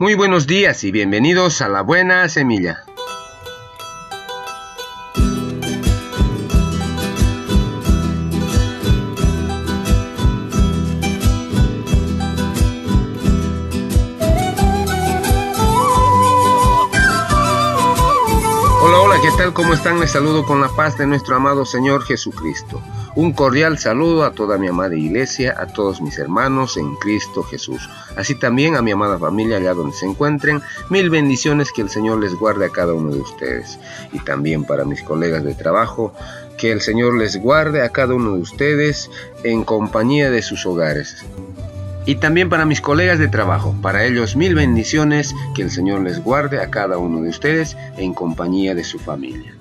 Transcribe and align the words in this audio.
Muy 0.00 0.14
buenos 0.14 0.46
días 0.46 0.82
y 0.84 0.92
bienvenidos 0.92 1.60
a 1.60 1.68
La 1.68 1.82
Buena 1.82 2.26
Semilla. 2.30 2.84
¿Cómo 19.54 19.72
están? 19.74 19.98
Les 19.98 20.12
saludo 20.12 20.44
con 20.44 20.60
la 20.60 20.68
paz 20.68 20.96
de 20.96 21.06
nuestro 21.06 21.34
amado 21.34 21.64
Señor 21.64 22.04
Jesucristo. 22.04 22.80
Un 23.16 23.32
cordial 23.32 23.78
saludo 23.78 24.24
a 24.24 24.32
toda 24.32 24.58
mi 24.58 24.68
amada 24.68 24.94
iglesia, 24.94 25.56
a 25.58 25.66
todos 25.66 26.00
mis 26.00 26.18
hermanos 26.18 26.76
en 26.76 26.94
Cristo 26.96 27.42
Jesús. 27.42 27.88
Así 28.16 28.34
también 28.34 28.76
a 28.76 28.82
mi 28.82 28.92
amada 28.92 29.18
familia 29.18 29.56
allá 29.56 29.74
donde 29.74 29.96
se 29.96 30.06
encuentren. 30.06 30.62
Mil 30.88 31.10
bendiciones 31.10 31.72
que 31.72 31.82
el 31.82 31.90
Señor 31.90 32.20
les 32.20 32.34
guarde 32.34 32.66
a 32.66 32.70
cada 32.70 32.92
uno 32.92 33.10
de 33.10 33.20
ustedes. 33.20 33.78
Y 34.12 34.20
también 34.20 34.64
para 34.64 34.84
mis 34.84 35.02
colegas 35.02 35.42
de 35.42 35.54
trabajo, 35.54 36.14
que 36.56 36.70
el 36.70 36.80
Señor 36.80 37.14
les 37.16 37.36
guarde 37.36 37.82
a 37.82 37.88
cada 37.88 38.14
uno 38.14 38.34
de 38.34 38.42
ustedes 38.42 39.10
en 39.42 39.64
compañía 39.64 40.30
de 40.30 40.42
sus 40.42 40.64
hogares 40.66 41.24
y 42.06 42.16
también 42.16 42.48
para 42.48 42.64
mis 42.64 42.80
colegas 42.80 43.18
de 43.18 43.28
trabajo. 43.28 43.74
Para 43.82 44.04
ellos 44.04 44.36
mil 44.36 44.54
bendiciones, 44.54 45.34
que 45.54 45.62
el 45.62 45.70
Señor 45.70 46.02
les 46.02 46.22
guarde 46.22 46.60
a 46.60 46.70
cada 46.70 46.98
uno 46.98 47.22
de 47.22 47.28
ustedes 47.30 47.76
en 47.96 48.14
compañía 48.14 48.74
de 48.74 48.84
su 48.84 48.98
familia. 48.98 49.54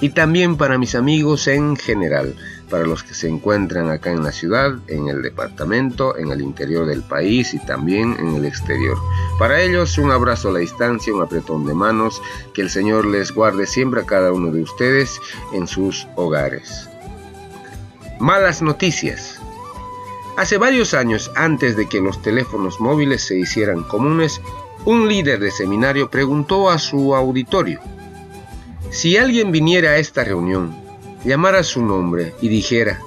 Y 0.00 0.10
también 0.10 0.56
para 0.56 0.76
mis 0.76 0.94
amigos 0.94 1.48
en 1.48 1.74
general, 1.76 2.34
para 2.68 2.84
los 2.84 3.02
que 3.02 3.14
se 3.14 3.28
encuentran 3.28 3.88
acá 3.90 4.10
en 4.10 4.24
la 4.24 4.32
ciudad, 4.32 4.74
en 4.88 5.08
el 5.08 5.22
departamento, 5.22 6.18
en 6.18 6.30
el 6.30 6.42
interior 6.42 6.86
del 6.86 7.02
país 7.02 7.54
y 7.54 7.58
también 7.60 8.14
en 8.18 8.34
el 8.34 8.44
exterior. 8.44 8.98
Para 9.38 9.62
ellos 9.62 9.96
un 9.96 10.10
abrazo 10.10 10.50
a 10.50 10.52
la 10.52 10.58
distancia, 10.58 11.14
un 11.14 11.22
apretón 11.22 11.64
de 11.64 11.74
manos, 11.74 12.20
que 12.52 12.60
el 12.60 12.68
Señor 12.68 13.06
les 13.06 13.32
guarde 13.32 13.66
siempre 13.66 14.02
a 14.02 14.06
cada 14.06 14.32
uno 14.32 14.50
de 14.50 14.62
ustedes 14.62 15.18
en 15.54 15.66
sus 15.66 16.06
hogares. 16.16 16.90
Malas 18.20 18.60
noticias. 18.60 19.40
Hace 20.36 20.58
varios 20.58 20.92
años, 20.92 21.30
antes 21.34 21.76
de 21.76 21.88
que 21.88 22.00
los 22.00 22.20
teléfonos 22.20 22.78
móviles 22.78 23.22
se 23.22 23.38
hicieran 23.38 23.82
comunes, 23.82 24.42
un 24.84 25.08
líder 25.08 25.40
de 25.40 25.50
seminario 25.50 26.10
preguntó 26.10 26.68
a 26.68 26.78
su 26.78 27.14
auditorio, 27.14 27.80
si 28.90 29.16
alguien 29.16 29.50
viniera 29.50 29.90
a 29.90 29.96
esta 29.96 30.24
reunión, 30.24 30.76
llamara 31.24 31.62
su 31.62 31.84
nombre 31.84 32.34
y 32.40 32.48
dijera, 32.48 33.00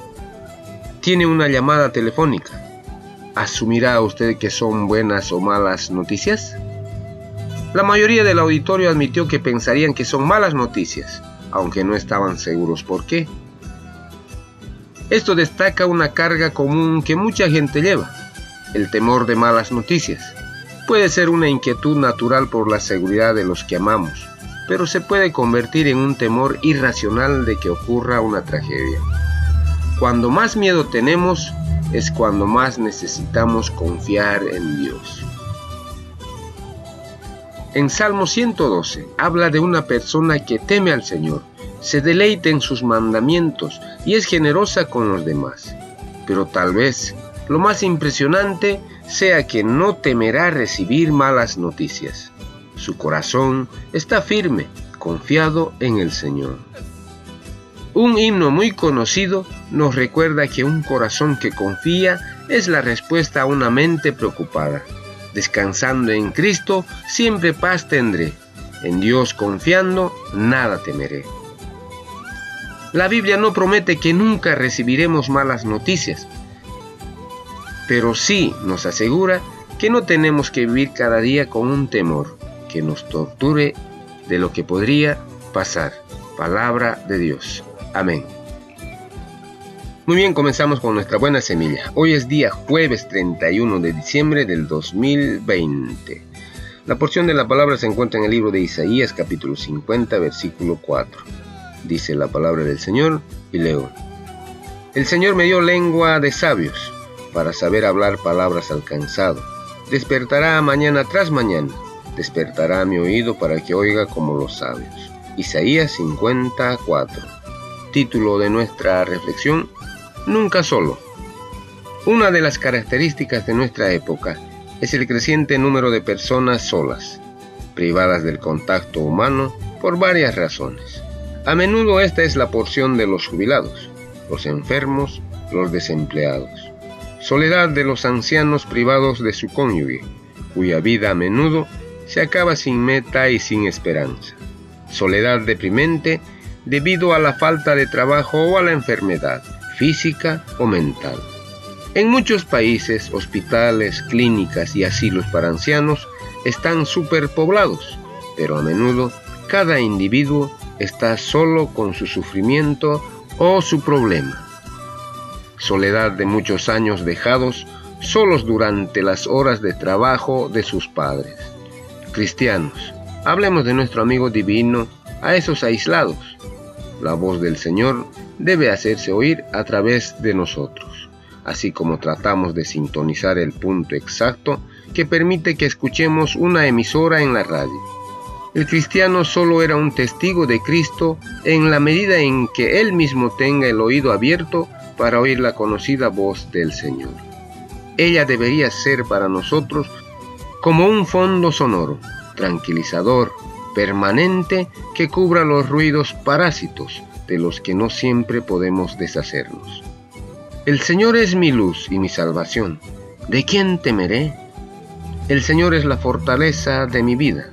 tiene 1.02 1.25
una 1.25 1.47
llamada 1.47 1.91
telefónica, 1.91 2.61
¿asumirá 3.35 4.02
usted 4.02 4.38
que 4.38 4.50
son 4.50 4.88
buenas 4.88 5.31
o 5.31 5.39
malas 5.39 5.91
noticias? 5.91 6.55
La 7.73 7.83
mayoría 7.83 8.23
del 8.23 8.39
auditorio 8.39 8.89
admitió 8.89 9.27
que 9.27 9.39
pensarían 9.39 9.94
que 9.94 10.03
son 10.03 10.27
malas 10.27 10.55
noticias, 10.55 11.22
aunque 11.52 11.83
no 11.83 11.95
estaban 11.95 12.39
seguros 12.39 12.83
por 12.83 13.05
qué. 13.05 13.27
Esto 15.09 15.33
destaca 15.33 15.88
una 15.88 16.13
carga 16.13 16.52
común 16.52 17.02
que 17.02 17.15
mucha 17.15 17.49
gente 17.49 17.81
lleva, 17.81 18.11
el 18.75 18.91
temor 18.91 19.25
de 19.25 19.35
malas 19.35 19.71
noticias. 19.71 20.21
Puede 20.88 21.09
ser 21.09 21.29
una 21.29 21.49
inquietud 21.49 21.97
natural 21.97 22.47
por 22.47 22.69
la 22.69 22.79
seguridad 22.79 23.33
de 23.33 23.43
los 23.43 23.63
que 23.63 23.77
amamos, 23.77 24.27
pero 24.67 24.85
se 24.85 25.01
puede 25.01 25.31
convertir 25.31 25.88
en 25.88 25.97
un 25.97 26.16
temor 26.16 26.59
irracional 26.61 27.43
de 27.45 27.57
que 27.57 27.69
ocurra 27.69 28.21
una 28.21 28.43
tragedia. 28.43 28.99
Cuando 29.99 30.29
más 30.29 30.55
miedo 30.55 30.85
tenemos 30.85 31.51
es 31.91 32.11
cuando 32.11 32.45
más 32.45 32.77
necesitamos 32.77 33.71
confiar 33.71 34.44
en 34.44 34.77
Dios. 34.77 35.25
En 37.73 37.89
Salmo 37.89 38.27
112 38.27 39.07
habla 39.17 39.49
de 39.49 39.59
una 39.59 39.88
persona 39.88 40.45
que 40.45 40.59
teme 40.59 40.91
al 40.91 41.03
Señor 41.03 41.48
se 41.81 42.02
deleita 42.02 42.49
en 42.49 42.61
sus 42.61 42.83
mandamientos 42.83 43.79
y 44.06 44.16
es 44.16 44.25
generosa 44.25 44.85
con 44.85 45.12
los 45.12 45.25
demás. 45.25 45.75
Pero 46.28 46.45
tal 46.45 46.73
vez 46.73 47.16
lo 47.47 47.59
más 47.59 47.84
impresionante 47.84 48.79
sea 49.07 49.47
que 49.47 49.63
no 49.63 49.95
temerá 49.95 50.51
recibir 50.51 51.12
malas 51.12 51.57
noticias. 51.57 52.31
Su 52.75 52.95
corazón 52.97 53.67
está 53.91 54.22
firme, 54.22 54.67
confiado 55.00 55.73
en 55.79 55.97
el 55.97 56.12
Señor. 56.12 56.57
Un 57.94 58.17
himno 58.17 58.51
muy 58.51 58.72
conocido 58.72 59.46
nos 59.72 59.96
recuerda 59.96 60.47
que 60.47 60.63
un 60.63 60.84
corazón 60.84 61.38
que 61.40 61.51
confía 61.51 62.19
es 62.47 62.67
la 62.67 62.81
respuesta 62.81 63.41
a 63.41 63.46
una 63.46 63.69
mente 63.69 64.13
preocupada. 64.13 64.84
Descansando 65.34 66.11
en 66.11 66.31
Cristo, 66.31 66.85
siempre 67.07 67.53
paz 67.53 67.88
tendré. 67.88 68.34
En 68.84 69.00
Dios 69.00 69.34
confiando, 69.34 70.13
nada 70.34 70.81
temeré. 70.84 71.25
La 72.91 73.07
Biblia 73.07 73.38
no 73.38 73.53
promete 73.53 73.97
que 73.97 74.13
nunca 74.13 74.55
recibiremos 74.55 75.29
malas 75.29 75.63
noticias, 75.63 76.27
pero 77.88 78.16
sí 78.16 78.51
nos 78.63 78.88
asegura 78.88 79.41
que 79.77 79.91
no 79.91 80.03
tenemos 80.03 80.50
que 80.50 80.66
vivir 80.66 80.91
cada 80.94 81.17
día 81.19 81.49
con 81.49 81.67
un 81.67 81.88
temor 81.88 82.39
que 82.67 82.81
nos 82.81 83.07
torture 83.07 83.75
de 84.28 84.39
lo 84.39 84.51
que 84.51 84.63
podría 84.63 85.19
pasar. 85.53 85.94
Palabra 86.35 87.03
de 87.07 87.19
Dios. 87.19 87.63
Amén. 87.94 88.25
Muy 90.07 90.16
bien, 90.16 90.33
comenzamos 90.33 90.79
con 90.79 90.95
nuestra 90.95 91.19
buena 91.19 91.41
semilla. 91.41 91.91
Hoy 91.94 92.13
es 92.13 92.28
día 92.28 92.49
jueves 92.49 93.07
31 93.07 93.81
de 93.81 93.94
diciembre 93.94 94.45
del 94.45 94.67
2020. 94.67 96.23
La 96.88 96.95
porción 96.95 97.28
de 97.28 97.35
la 97.35 97.47
palabra 97.47 97.78
se 97.78 97.85
encuentra 97.85 98.19
en 98.19 98.25
el 98.25 98.31
libro 98.31 98.49
de 98.49 98.61
Isaías 98.61 99.13
capítulo 99.13 99.55
50 99.55 100.17
versículo 100.17 100.79
4 100.81 101.48
dice 101.84 102.16
la 102.16 102.28
palabra 102.28 102.63
del 102.63 102.79
Señor, 102.79 103.22
y 103.51 103.59
leo. 103.59 103.90
El 104.95 105.06
Señor 105.06 105.35
me 105.35 105.45
dio 105.45 105.62
lengua 105.62 106.19
de 106.19 106.31
sabios, 106.31 106.91
para 107.34 107.53
saber 107.53 107.85
hablar 107.85 108.17
palabras 108.17 108.72
alcanzado. 108.72 109.41
Despertará 109.91 110.62
mañana 110.62 111.03
tras 111.03 111.31
mañana, 111.31 111.73
despertará 112.16 112.85
mi 112.85 112.97
oído 112.97 113.38
para 113.38 113.63
que 113.63 113.73
oiga 113.73 114.06
como 114.06 114.35
los 114.35 114.57
sabios. 114.57 115.12
Isaías 115.38 115.91
54. 115.94 117.22
Título 117.94 118.38
de 118.40 118.50
nuestra 118.50 119.06
reflexión, 119.06 119.69
Nunca 120.28 120.63
solo. 120.63 121.00
Una 122.06 122.29
de 122.29 122.41
las 122.41 122.59
características 122.59 123.46
de 123.47 123.53
nuestra 123.53 123.91
época 123.91 124.38
es 124.81 124.94
el 124.94 125.07
creciente 125.07 125.57
número 125.57 125.91
de 125.91 126.01
personas 126.01 126.67
solas, 126.67 127.19
privadas 127.73 128.23
del 128.23 128.40
contacto 128.40 129.00
humano 129.00 129.56
por 129.81 129.97
varias 129.97 130.35
razones. 130.35 131.01
A 131.49 131.55
menudo 131.55 131.99
esta 131.99 132.21
es 132.21 132.35
la 132.35 132.51
porción 132.51 132.95
de 132.95 133.07
los 133.07 133.25
jubilados, 133.25 133.89
los 134.29 134.45
enfermos, 134.45 135.19
los 135.51 135.71
desempleados. 135.71 136.47
Soledad 137.21 137.69
de 137.69 137.83
los 137.83 138.05
ancianos 138.05 138.67
privados 138.67 139.23
de 139.23 139.33
su 139.33 139.47
cónyuge, 139.47 140.01
cuya 140.53 140.79
vida 140.79 141.09
a 141.09 141.15
menudo 141.15 141.65
se 142.05 142.21
acaba 142.21 142.55
sin 142.55 142.85
meta 142.85 143.31
y 143.31 143.39
sin 143.39 143.65
esperanza. 143.65 144.35
Soledad 144.91 145.39
deprimente 145.39 146.21
debido 146.65 147.15
a 147.15 147.19
la 147.19 147.33
falta 147.33 147.73
de 147.73 147.87
trabajo 147.87 148.43
o 148.43 148.59
a 148.59 148.61
la 148.61 148.71
enfermedad, 148.71 149.41
física 149.79 150.45
o 150.59 150.67
mental. 150.67 151.19
En 151.95 152.09
muchos 152.09 152.45
países, 152.45 153.11
hospitales, 153.11 154.03
clínicas 154.03 154.75
y 154.75 154.83
asilos 154.83 155.25
para 155.31 155.47
ancianos 155.47 156.07
están 156.45 156.85
superpoblados, 156.85 157.97
pero 158.37 158.59
a 158.59 158.61
menudo 158.61 159.11
cada 159.47 159.79
individuo 159.79 160.59
está 160.79 161.17
solo 161.17 161.67
con 161.67 161.94
su 161.94 162.07
sufrimiento 162.07 163.03
o 163.38 163.62
su 163.62 163.81
problema. 163.81 164.45
Soledad 165.57 166.12
de 166.12 166.25
muchos 166.25 166.69
años 166.69 167.06
dejados 167.06 167.67
solos 168.01 168.45
durante 168.45 169.01
las 169.01 169.28
horas 169.28 169.62
de 169.62 169.73
trabajo 169.73 170.50
de 170.50 170.63
sus 170.63 170.88
padres. 170.88 171.35
Cristianos, 172.11 172.93
hablemos 173.26 173.66
de 173.66 173.73
nuestro 173.73 174.02
amigo 174.02 174.29
divino 174.29 174.87
a 175.22 175.35
esos 175.35 175.64
aislados. 175.64 176.37
La 177.02 177.14
voz 177.14 177.41
del 177.41 177.58
Señor 177.58 178.08
debe 178.40 178.72
hacerse 178.72 179.11
oír 179.11 179.43
a 179.53 179.64
través 179.64 180.22
de 180.22 180.34
nosotros, 180.34 181.09
así 181.43 181.72
como 181.72 181.99
tratamos 181.99 182.53
de 182.55 182.66
sintonizar 182.66 183.37
el 183.37 183.52
punto 183.52 183.96
exacto 183.96 184.59
que 184.93 185.05
permite 185.05 185.55
que 185.55 185.66
escuchemos 185.66 186.35
una 186.35 186.67
emisora 186.67 187.22
en 187.22 187.34
la 187.34 187.43
radio. 187.43 187.98
El 188.55 188.66
cristiano 188.66 189.23
solo 189.23 189.61
era 189.61 189.75
un 189.75 189.93
testigo 189.93 190.47
de 190.47 190.59
Cristo 190.59 191.17
en 191.43 191.69
la 191.69 191.79
medida 191.79 192.17
en 192.17 192.47
que 192.47 192.81
él 192.81 192.93
mismo 192.93 193.31
tenga 193.37 193.67
el 193.67 193.79
oído 193.79 194.11
abierto 194.11 194.67
para 194.97 195.19
oír 195.19 195.40
la 195.40 195.53
conocida 195.53 196.07
voz 196.07 196.51
del 196.51 196.73
Señor. 196.73 197.11
Ella 197.97 198.25
debería 198.25 198.72
ser 198.72 199.05
para 199.05 199.29
nosotros 199.29 199.87
como 200.61 200.87
un 200.87 201.05
fondo 201.05 201.51
sonoro, 201.51 201.99
tranquilizador, 202.35 203.31
permanente, 203.75 204.67
que 204.95 205.09
cubra 205.09 205.45
los 205.45 205.69
ruidos 205.69 206.13
parásitos 206.13 207.03
de 207.28 207.37
los 207.37 207.61
que 207.61 207.75
no 207.75 207.90
siempre 207.90 208.41
podemos 208.41 208.97
deshacernos. 208.97 209.84
El 210.66 210.81
Señor 210.81 211.16
es 211.16 211.35
mi 211.35 211.52
luz 211.52 211.87
y 211.90 211.99
mi 211.99 212.09
salvación. 212.09 212.79
¿De 213.28 213.45
quién 213.45 213.79
temeré? 213.81 214.34
El 215.28 215.43
Señor 215.43 215.75
es 215.75 215.85
la 215.85 215.97
fortaleza 215.97 216.87
de 216.87 217.03
mi 217.03 217.16
vida. 217.16 217.52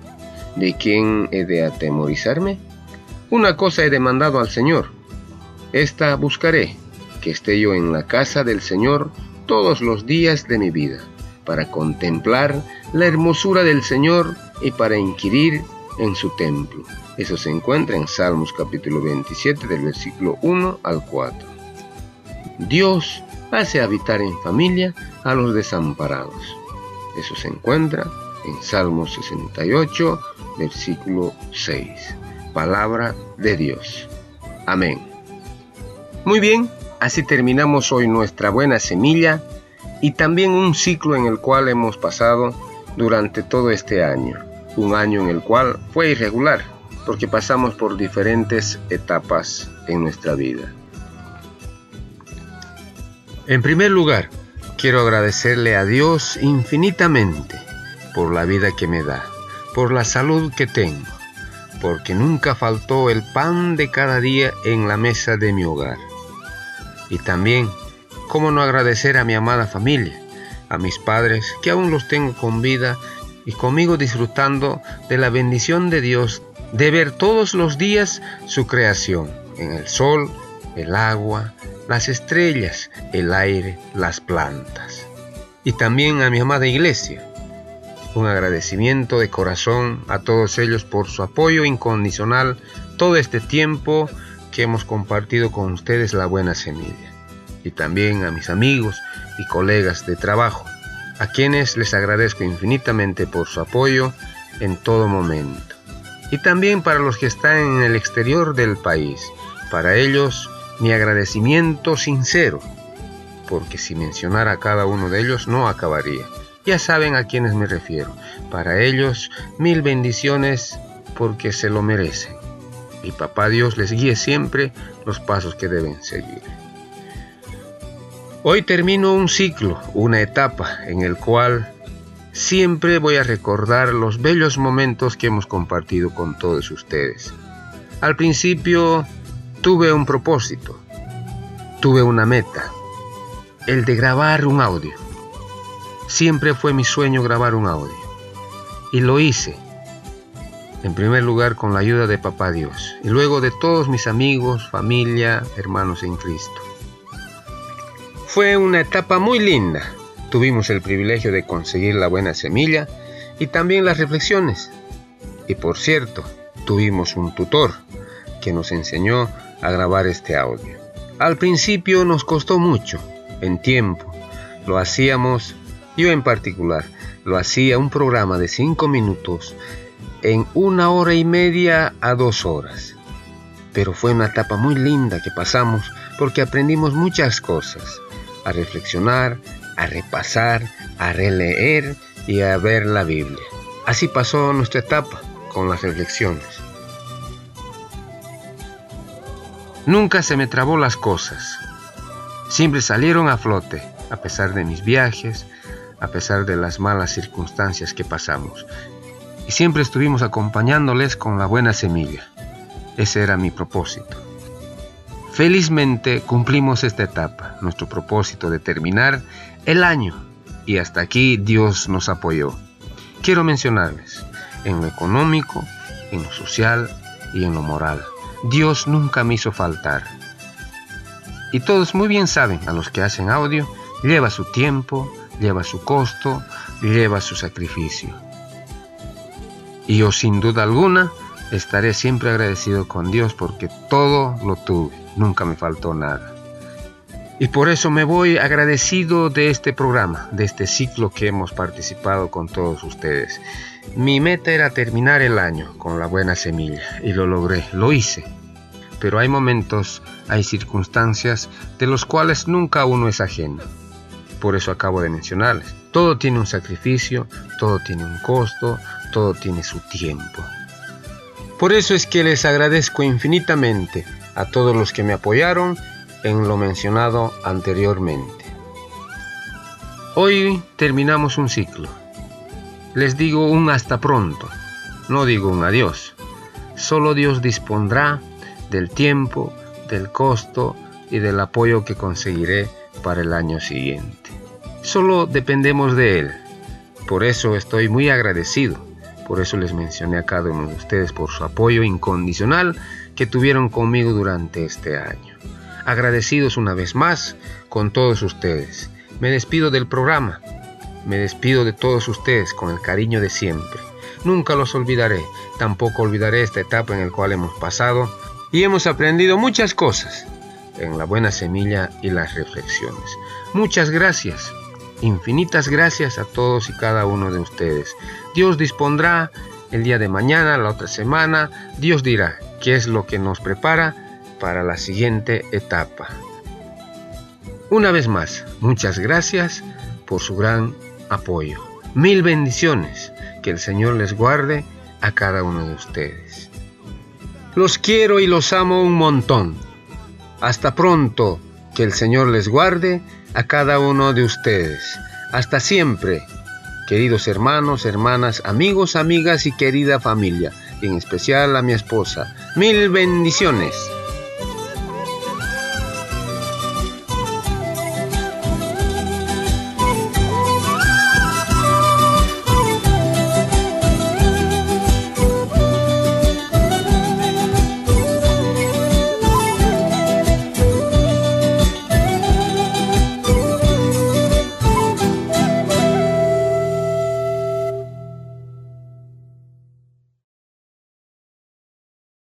¿De 0.56 0.74
quién 0.76 1.28
he 1.32 1.44
de 1.44 1.64
atemorizarme? 1.64 2.58
Una 3.30 3.56
cosa 3.56 3.84
he 3.84 3.90
demandado 3.90 4.38
al 4.38 4.48
Señor. 4.48 4.88
Esta 5.72 6.16
buscaré, 6.16 6.76
que 7.20 7.30
esté 7.30 7.60
yo 7.60 7.74
en 7.74 7.92
la 7.92 8.06
casa 8.06 8.42
del 8.42 8.60
Señor 8.60 9.10
todos 9.46 9.80
los 9.80 10.06
días 10.06 10.48
de 10.48 10.58
mi 10.58 10.70
vida, 10.70 11.00
para 11.44 11.70
contemplar 11.70 12.62
la 12.92 13.06
hermosura 13.06 13.62
del 13.64 13.82
Señor 13.82 14.34
y 14.62 14.70
para 14.70 14.96
inquirir 14.96 15.62
en 15.98 16.14
su 16.14 16.34
templo. 16.36 16.84
Eso 17.18 17.36
se 17.36 17.50
encuentra 17.50 17.96
en 17.96 18.08
Salmos 18.08 18.52
capítulo 18.52 19.02
27 19.02 19.66
del 19.66 19.82
versículo 19.84 20.38
1 20.42 20.80
al 20.82 21.04
4. 21.04 21.48
Dios 22.60 23.22
hace 23.50 23.80
habitar 23.80 24.20
en 24.20 24.38
familia 24.40 24.94
a 25.24 25.34
los 25.34 25.54
desamparados. 25.54 26.56
Eso 27.18 27.34
se 27.34 27.48
encuentra 27.48 28.06
en 28.46 28.62
Salmos 28.62 29.14
68, 29.14 30.20
versículo 30.58 31.34
6. 31.52 32.16
Palabra 32.52 33.14
de 33.36 33.56
Dios. 33.56 34.08
Amén. 34.66 35.00
Muy 36.24 36.40
bien, 36.40 36.68
así 37.00 37.22
terminamos 37.22 37.92
hoy 37.92 38.08
nuestra 38.08 38.50
buena 38.50 38.80
semilla 38.80 39.42
y 40.02 40.12
también 40.12 40.50
un 40.50 40.74
ciclo 40.74 41.16
en 41.16 41.26
el 41.26 41.38
cual 41.38 41.68
hemos 41.68 41.96
pasado 41.96 42.54
durante 42.96 43.42
todo 43.42 43.70
este 43.70 44.04
año. 44.04 44.38
Un 44.76 44.94
año 44.94 45.22
en 45.22 45.28
el 45.28 45.40
cual 45.40 45.78
fue 45.92 46.10
irregular, 46.10 46.62
porque 47.06 47.28
pasamos 47.28 47.74
por 47.74 47.96
diferentes 47.96 48.78
etapas 48.90 49.70
en 49.88 50.02
nuestra 50.02 50.34
vida. 50.34 50.72
En 53.46 53.62
primer 53.62 53.90
lugar, 53.92 54.28
quiero 54.76 55.00
agradecerle 55.00 55.76
a 55.76 55.84
Dios 55.84 56.36
infinitamente 56.42 57.58
por 58.14 58.32
la 58.34 58.44
vida 58.44 58.70
que 58.76 58.88
me 58.88 59.02
da, 59.02 59.24
por 59.76 59.92
la 59.92 60.04
salud 60.04 60.50
que 60.56 60.66
tengo, 60.66 61.04
porque 61.82 62.14
nunca 62.14 62.54
faltó 62.54 63.10
el 63.10 63.22
pan 63.34 63.76
de 63.76 63.90
cada 63.90 64.22
día 64.22 64.54
en 64.64 64.88
la 64.88 64.96
mesa 64.96 65.36
de 65.36 65.52
mi 65.52 65.64
hogar. 65.64 65.98
Y 67.10 67.18
también, 67.18 67.68
cómo 68.26 68.50
no 68.50 68.62
agradecer 68.62 69.18
a 69.18 69.24
mi 69.24 69.34
amada 69.34 69.66
familia, 69.66 70.18
a 70.70 70.78
mis 70.78 70.98
padres, 70.98 71.44
que 71.62 71.68
aún 71.68 71.90
los 71.90 72.08
tengo 72.08 72.32
con 72.32 72.62
vida 72.62 72.96
y 73.44 73.52
conmigo 73.52 73.98
disfrutando 73.98 74.80
de 75.10 75.18
la 75.18 75.28
bendición 75.28 75.90
de 75.90 76.00
Dios 76.00 76.42
de 76.72 76.90
ver 76.90 77.12
todos 77.12 77.52
los 77.52 77.76
días 77.76 78.22
su 78.46 78.66
creación, 78.66 79.30
en 79.58 79.72
el 79.72 79.86
sol, 79.88 80.30
el 80.74 80.96
agua, 80.96 81.52
las 81.86 82.08
estrellas, 82.08 82.90
el 83.12 83.34
aire, 83.34 83.78
las 83.94 84.20
plantas. 84.20 85.06
Y 85.64 85.72
también 85.74 86.22
a 86.22 86.30
mi 86.30 86.40
amada 86.40 86.66
iglesia. 86.66 87.22
Un 88.16 88.24
agradecimiento 88.26 89.18
de 89.18 89.28
corazón 89.28 90.02
a 90.08 90.20
todos 90.20 90.58
ellos 90.58 90.84
por 90.84 91.06
su 91.06 91.22
apoyo 91.22 91.66
incondicional 91.66 92.56
todo 92.96 93.16
este 93.16 93.40
tiempo 93.40 94.08
que 94.50 94.62
hemos 94.62 94.86
compartido 94.86 95.52
con 95.52 95.74
ustedes 95.74 96.14
la 96.14 96.24
buena 96.24 96.54
semilla. 96.54 97.12
Y 97.62 97.72
también 97.72 98.24
a 98.24 98.30
mis 98.30 98.48
amigos 98.48 98.96
y 99.38 99.44
colegas 99.48 100.06
de 100.06 100.16
trabajo, 100.16 100.64
a 101.18 101.26
quienes 101.26 101.76
les 101.76 101.92
agradezco 101.92 102.42
infinitamente 102.42 103.26
por 103.26 103.48
su 103.48 103.60
apoyo 103.60 104.14
en 104.60 104.78
todo 104.78 105.08
momento. 105.08 105.74
Y 106.30 106.38
también 106.38 106.80
para 106.80 107.00
los 107.00 107.18
que 107.18 107.26
están 107.26 107.58
en 107.58 107.82
el 107.82 107.96
exterior 107.96 108.54
del 108.54 108.78
país, 108.78 109.20
para 109.70 109.94
ellos 109.94 110.48
mi 110.80 110.90
agradecimiento 110.90 111.98
sincero, 111.98 112.60
porque 113.46 113.76
si 113.76 113.94
mencionara 113.94 114.52
a 114.52 114.58
cada 114.58 114.86
uno 114.86 115.10
de 115.10 115.20
ellos 115.20 115.48
no 115.48 115.68
acabaría. 115.68 116.24
Ya 116.66 116.78
saben 116.78 117.14
a 117.14 117.24
quienes 117.24 117.54
me 117.54 117.66
refiero. 117.66 118.14
Para 118.50 118.82
ellos, 118.82 119.30
mil 119.58 119.82
bendiciones 119.82 120.78
porque 121.16 121.52
se 121.52 121.70
lo 121.70 121.82
merecen. 121.82 122.34
Y 123.02 123.12
papá 123.12 123.48
Dios 123.48 123.78
les 123.78 123.92
guíe 123.92 124.16
siempre 124.16 124.72
los 125.04 125.20
pasos 125.20 125.54
que 125.54 125.68
deben 125.68 126.02
seguir. 126.02 126.42
Hoy 128.42 128.62
termino 128.62 129.14
un 129.14 129.28
ciclo, 129.28 129.80
una 129.94 130.20
etapa 130.20 130.84
en 130.86 131.02
el 131.02 131.16
cual 131.16 131.72
siempre 132.32 132.98
voy 132.98 133.16
a 133.16 133.22
recordar 133.22 133.88
los 133.88 134.20
bellos 134.20 134.58
momentos 134.58 135.16
que 135.16 135.28
hemos 135.28 135.46
compartido 135.46 136.12
con 136.14 136.36
todos 136.36 136.70
ustedes. 136.70 137.32
Al 138.00 138.16
principio 138.16 139.06
Tuve 139.66 139.92
un 139.92 140.06
propósito, 140.06 140.78
tuve 141.80 142.00
una 142.00 142.24
meta, 142.24 142.70
el 143.66 143.84
de 143.84 143.96
grabar 143.96 144.46
un 144.46 144.60
audio. 144.60 145.05
Siempre 146.08 146.54
fue 146.54 146.72
mi 146.72 146.84
sueño 146.84 147.22
grabar 147.22 147.54
un 147.54 147.66
audio. 147.66 147.94
Y 148.92 149.00
lo 149.00 149.18
hice. 149.18 149.56
En 150.82 150.94
primer 150.94 151.22
lugar 151.22 151.56
con 151.56 151.74
la 151.74 151.80
ayuda 151.80 152.06
de 152.06 152.18
Papá 152.18 152.52
Dios 152.52 152.94
y 153.02 153.08
luego 153.08 153.40
de 153.40 153.50
todos 153.50 153.88
mis 153.88 154.06
amigos, 154.06 154.70
familia, 154.70 155.42
hermanos 155.56 156.02
en 156.04 156.16
Cristo. 156.16 156.60
Fue 158.26 158.56
una 158.56 158.80
etapa 158.80 159.18
muy 159.18 159.38
linda. 159.40 159.82
Tuvimos 160.30 160.70
el 160.70 160.82
privilegio 160.82 161.32
de 161.32 161.44
conseguir 161.44 161.94
la 161.96 162.06
buena 162.06 162.34
semilla 162.34 162.86
y 163.38 163.48
también 163.48 163.84
las 163.84 163.98
reflexiones. 163.98 164.70
Y 165.48 165.54
por 165.54 165.76
cierto, 165.76 166.22
tuvimos 166.66 167.16
un 167.16 167.34
tutor 167.34 167.72
que 168.40 168.52
nos 168.52 168.70
enseñó 168.70 169.28
a 169.62 169.70
grabar 169.70 170.06
este 170.06 170.36
audio. 170.36 170.76
Al 171.18 171.36
principio 171.36 172.04
nos 172.04 172.24
costó 172.24 172.58
mucho, 172.58 173.00
en 173.40 173.60
tiempo. 173.60 174.12
Lo 174.66 174.78
hacíamos, 174.78 175.56
yo 175.96 176.10
en 176.10 176.22
particular, 176.22 176.84
lo 177.24 177.36
hacía 177.36 177.78
un 177.78 177.90
programa 177.90 178.38
de 178.38 178.48
cinco 178.48 178.88
minutos 178.88 179.54
en 180.22 180.46
una 180.54 180.90
hora 180.90 181.14
y 181.14 181.24
media 181.24 181.94
a 182.00 182.14
dos 182.14 182.44
horas. 182.44 182.94
Pero 183.72 183.92
fue 183.92 184.12
una 184.12 184.26
etapa 184.26 184.56
muy 184.56 184.74
linda 184.74 185.22
que 185.22 185.30
pasamos 185.30 185.90
porque 186.18 186.42
aprendimos 186.42 186.94
muchas 186.94 187.40
cosas, 187.40 188.00
a 188.44 188.52
reflexionar, 188.52 189.38
a 189.76 189.86
repasar, 189.86 190.70
a 190.98 191.12
releer 191.12 191.96
y 192.26 192.40
a 192.40 192.56
ver 192.56 192.86
la 192.86 193.04
Biblia. 193.04 193.44
Así 193.86 194.08
pasó 194.08 194.52
nuestra 194.52 194.80
etapa 194.80 195.20
con 195.52 195.68
las 195.68 195.82
reflexiones. 195.82 196.44
Nunca 199.86 200.22
se 200.22 200.36
me 200.36 200.48
trabó 200.48 200.76
las 200.76 200.96
cosas. 200.96 201.58
Siempre 202.48 202.82
salieron 202.82 203.28
a 203.28 203.38
flote, 203.38 203.82
a 204.10 204.16
pesar 204.16 204.54
de 204.54 204.64
mis 204.64 204.84
viajes, 204.84 205.46
a 206.00 206.08
pesar 206.08 206.44
de 206.44 206.56
las 206.56 206.80
malas 206.80 207.12
circunstancias 207.12 207.94
que 207.94 208.04
pasamos. 208.04 208.66
Y 209.46 209.52
siempre 209.52 209.82
estuvimos 209.82 210.22
acompañándoles 210.22 211.16
con 211.16 211.38
la 211.38 211.46
buena 211.46 211.72
semilla. 211.72 212.28
Ese 212.96 213.22
era 213.22 213.36
mi 213.36 213.50
propósito. 213.50 214.22
Felizmente 215.32 216.22
cumplimos 216.22 216.82
esta 216.82 217.02
etapa, 217.02 217.56
nuestro 217.60 217.88
propósito 217.88 218.48
de 218.48 218.58
terminar 218.58 219.22
el 219.66 219.84
año. 219.84 220.14
Y 220.64 220.78
hasta 220.78 221.02
aquí 221.02 221.36
Dios 221.36 221.88
nos 221.88 222.08
apoyó. 222.08 222.54
Quiero 223.22 223.44
mencionarles, 223.44 224.24
en 224.64 224.80
lo 224.80 224.86
económico, 224.86 225.64
en 226.10 226.22
lo 226.22 226.32
social 226.32 226.90
y 227.34 227.44
en 227.44 227.54
lo 227.54 227.62
moral. 227.62 228.02
Dios 228.50 228.86
nunca 228.86 229.24
me 229.24 229.34
hizo 229.34 229.52
faltar. 229.52 230.04
Y 231.52 231.60
todos 231.60 231.94
muy 231.94 232.08
bien 232.08 232.26
saben, 232.26 232.60
a 232.66 232.72
los 232.72 232.90
que 232.90 233.02
hacen 233.02 233.30
audio, 233.30 233.68
lleva 234.02 234.30
su 234.30 234.44
tiempo, 234.44 235.12
lleva 235.40 235.64
su 235.64 235.82
costo, 235.84 236.42
lleva 236.82 237.20
su 237.20 237.34
sacrificio. 237.34 238.10
Y 239.86 239.98
yo 239.98 240.12
sin 240.12 240.40
duda 240.40 240.62
alguna 240.62 241.10
estaré 241.52 241.94
siempre 241.94 242.30
agradecido 242.30 242.88
con 242.88 243.10
Dios 243.10 243.34
porque 243.34 243.68
todo 243.88 244.36
lo 244.44 244.56
tuve, 244.56 244.94
nunca 245.16 245.44
me 245.44 245.56
faltó 245.56 245.94
nada. 245.94 246.32
Y 247.38 247.48
por 247.48 247.68
eso 247.68 247.90
me 247.90 248.04
voy 248.04 248.38
agradecido 248.38 249.28
de 249.28 249.50
este 249.50 249.74
programa, 249.74 250.28
de 250.32 250.44
este 250.44 250.66
ciclo 250.66 251.10
que 251.10 251.26
hemos 251.26 251.52
participado 251.52 252.30
con 252.30 252.48
todos 252.48 252.82
ustedes. 252.82 253.40
Mi 253.94 254.20
meta 254.20 254.52
era 254.52 254.70
terminar 254.70 255.20
el 255.20 255.38
año 255.38 255.76
con 255.76 255.98
la 255.98 256.06
buena 256.06 256.34
semilla 256.34 256.98
y 257.02 257.12
lo 257.12 257.26
logré, 257.26 257.66
lo 257.72 257.92
hice. 257.92 258.24
Pero 259.00 259.18
hay 259.18 259.28
momentos, 259.28 260.02
hay 260.28 260.42
circunstancias 260.44 261.50
de 261.78 261.86
los 261.86 262.06
cuales 262.06 262.48
nunca 262.48 262.86
uno 262.86 263.06
es 263.06 263.20
ajeno. 263.20 263.62
Por 264.40 264.56
eso 264.56 264.70
acabo 264.70 265.00
de 265.00 265.08
mencionarles. 265.08 265.74
Todo 265.92 266.18
tiene 266.18 266.38
un 266.38 266.46
sacrificio, 266.46 267.26
todo 267.58 267.78
tiene 267.80 268.04
un 268.04 268.18
costo, 268.18 268.78
todo 269.12 269.34
tiene 269.34 269.62
su 269.62 269.80
tiempo. 269.80 270.44
Por 271.58 271.72
eso 271.72 271.94
es 271.94 272.06
que 272.06 272.22
les 272.22 272.44
agradezco 272.44 273.02
infinitamente 273.02 274.04
a 274.34 274.44
todos 274.46 274.76
los 274.76 274.92
que 274.92 275.02
me 275.02 275.14
apoyaron 275.14 275.78
en 276.22 276.46
lo 276.46 276.56
mencionado 276.56 277.32
anteriormente. 277.44 278.44
Hoy 280.14 280.62
terminamos 280.76 281.38
un 281.38 281.48
ciclo 281.48 281.88
les 282.96 283.18
digo 283.18 283.50
un 283.50 283.68
hasta 283.68 284.00
pronto, 284.00 284.48
no 285.10 285.26
digo 285.26 285.50
un 285.50 285.62
adiós. 285.64 286.14
Solo 286.76 287.12
Dios 287.12 287.42
dispondrá 287.42 288.22
del 288.70 288.88
tiempo, 288.88 289.52
del 289.90 290.10
costo 290.10 290.74
y 291.10 291.18
del 291.18 291.38
apoyo 291.38 291.84
que 291.84 291.94
conseguiré 291.94 292.70
para 293.02 293.20
el 293.20 293.34
año 293.34 293.60
siguiente. 293.60 294.25
Solo 294.86 295.26
dependemos 295.26 295.96
de 295.96 296.20
Él. 296.20 296.30
Por 297.08 297.24
eso 297.24 297.56
estoy 297.56 297.88
muy 297.88 298.08
agradecido. 298.08 298.78
Por 299.26 299.40
eso 299.40 299.56
les 299.56 299.72
mencioné 299.72 300.16
a 300.16 300.22
cada 300.22 300.50
uno 300.50 300.68
de 300.68 300.76
ustedes 300.76 301.12
por 301.12 301.28
su 301.28 301.42
apoyo 301.42 301.82
incondicional 301.82 302.80
que 303.16 303.26
tuvieron 303.26 303.68
conmigo 303.68 304.12
durante 304.12 304.64
este 304.64 304.96
año. 304.96 305.34
Agradecidos 305.84 306.56
una 306.56 306.72
vez 306.72 306.94
más 306.94 307.34
con 307.68 307.90
todos 307.90 308.22
ustedes. 308.22 308.88
Me 309.18 309.28
despido 309.28 309.72
del 309.72 309.88
programa. 309.88 310.40
Me 311.04 311.18
despido 311.18 311.64
de 311.64 311.72
todos 311.72 312.06
ustedes 312.06 312.54
con 312.54 312.70
el 312.70 312.80
cariño 312.80 313.20
de 313.20 313.28
siempre. 313.28 313.80
Nunca 314.22 314.54
los 314.54 314.72
olvidaré. 314.76 315.20
Tampoco 315.58 316.02
olvidaré 316.02 316.42
esta 316.42 316.60
etapa 316.60 316.94
en 316.94 317.06
la 317.06 317.10
cual 317.10 317.32
hemos 317.32 317.52
pasado 317.58 318.08
y 318.52 318.62
hemos 318.62 318.86
aprendido 318.86 319.36
muchas 319.36 319.74
cosas 319.74 320.28
en 320.78 320.96
la 320.96 321.06
buena 321.06 321.32
semilla 321.32 321.90
y 322.02 322.10
las 322.10 322.36
reflexiones. 322.36 323.18
Muchas 323.52 323.90
gracias, 323.90 324.52
infinitas 325.00 325.68
gracias 325.68 326.18
a 326.18 326.24
todos 326.24 326.68
y 326.68 326.72
cada 326.74 327.06
uno 327.06 327.30
de 327.30 327.38
ustedes. 327.38 327.94
Dios 328.34 328.58
dispondrá 328.58 329.30
el 329.70 329.82
día 329.82 329.98
de 329.98 330.08
mañana, 330.08 330.58
la 330.58 330.70
otra 330.70 330.86
semana, 330.86 331.72
Dios 331.78 332.02
dirá 332.02 332.38
qué 332.60 332.74
es 332.74 332.86
lo 332.86 333.06
que 333.06 333.18
nos 333.18 333.40
prepara 333.40 333.94
para 334.40 334.62
la 334.62 334.76
siguiente 334.76 335.44
etapa. 335.52 336.08
Una 337.70 337.90
vez 337.90 338.06
más, 338.06 338.44
muchas 338.60 338.98
gracias 338.98 339.64
por 340.06 340.20
su 340.20 340.36
gran 340.36 340.74
apoyo. 341.08 341.62
Mil 341.94 342.22
bendiciones. 342.22 343.12
Que 343.42 343.50
el 343.50 343.58
Señor 343.58 343.94
les 343.94 344.12
guarde 344.12 344.64
a 345.00 345.12
cada 345.12 345.42
uno 345.44 345.66
de 345.66 345.74
ustedes. 345.74 346.50
Los 347.54 347.78
quiero 347.78 348.18
y 348.18 348.26
los 348.26 348.52
amo 348.52 348.82
un 348.82 348.92
montón. 348.92 349.54
Hasta 350.40 350.74
pronto, 350.74 351.40
que 351.76 351.82
el 351.82 351.92
Señor 351.92 352.28
les 352.28 352.48
guarde 352.48 353.02
a 353.34 353.44
cada 353.44 353.78
uno 353.78 354.14
de 354.14 354.24
ustedes. 354.24 354.98
Hasta 355.32 355.60
siempre, 355.60 356.22
queridos 356.88 357.28
hermanos, 357.28 357.84
hermanas, 357.84 358.42
amigos, 358.46 358.96
amigas 358.96 359.44
y 359.44 359.52
querida 359.52 360.00
familia, 360.00 360.52
en 360.80 360.96
especial 360.96 361.54
a 361.54 361.62
mi 361.62 361.74
esposa. 361.74 362.34
Mil 362.56 362.88
bendiciones. 362.88 363.74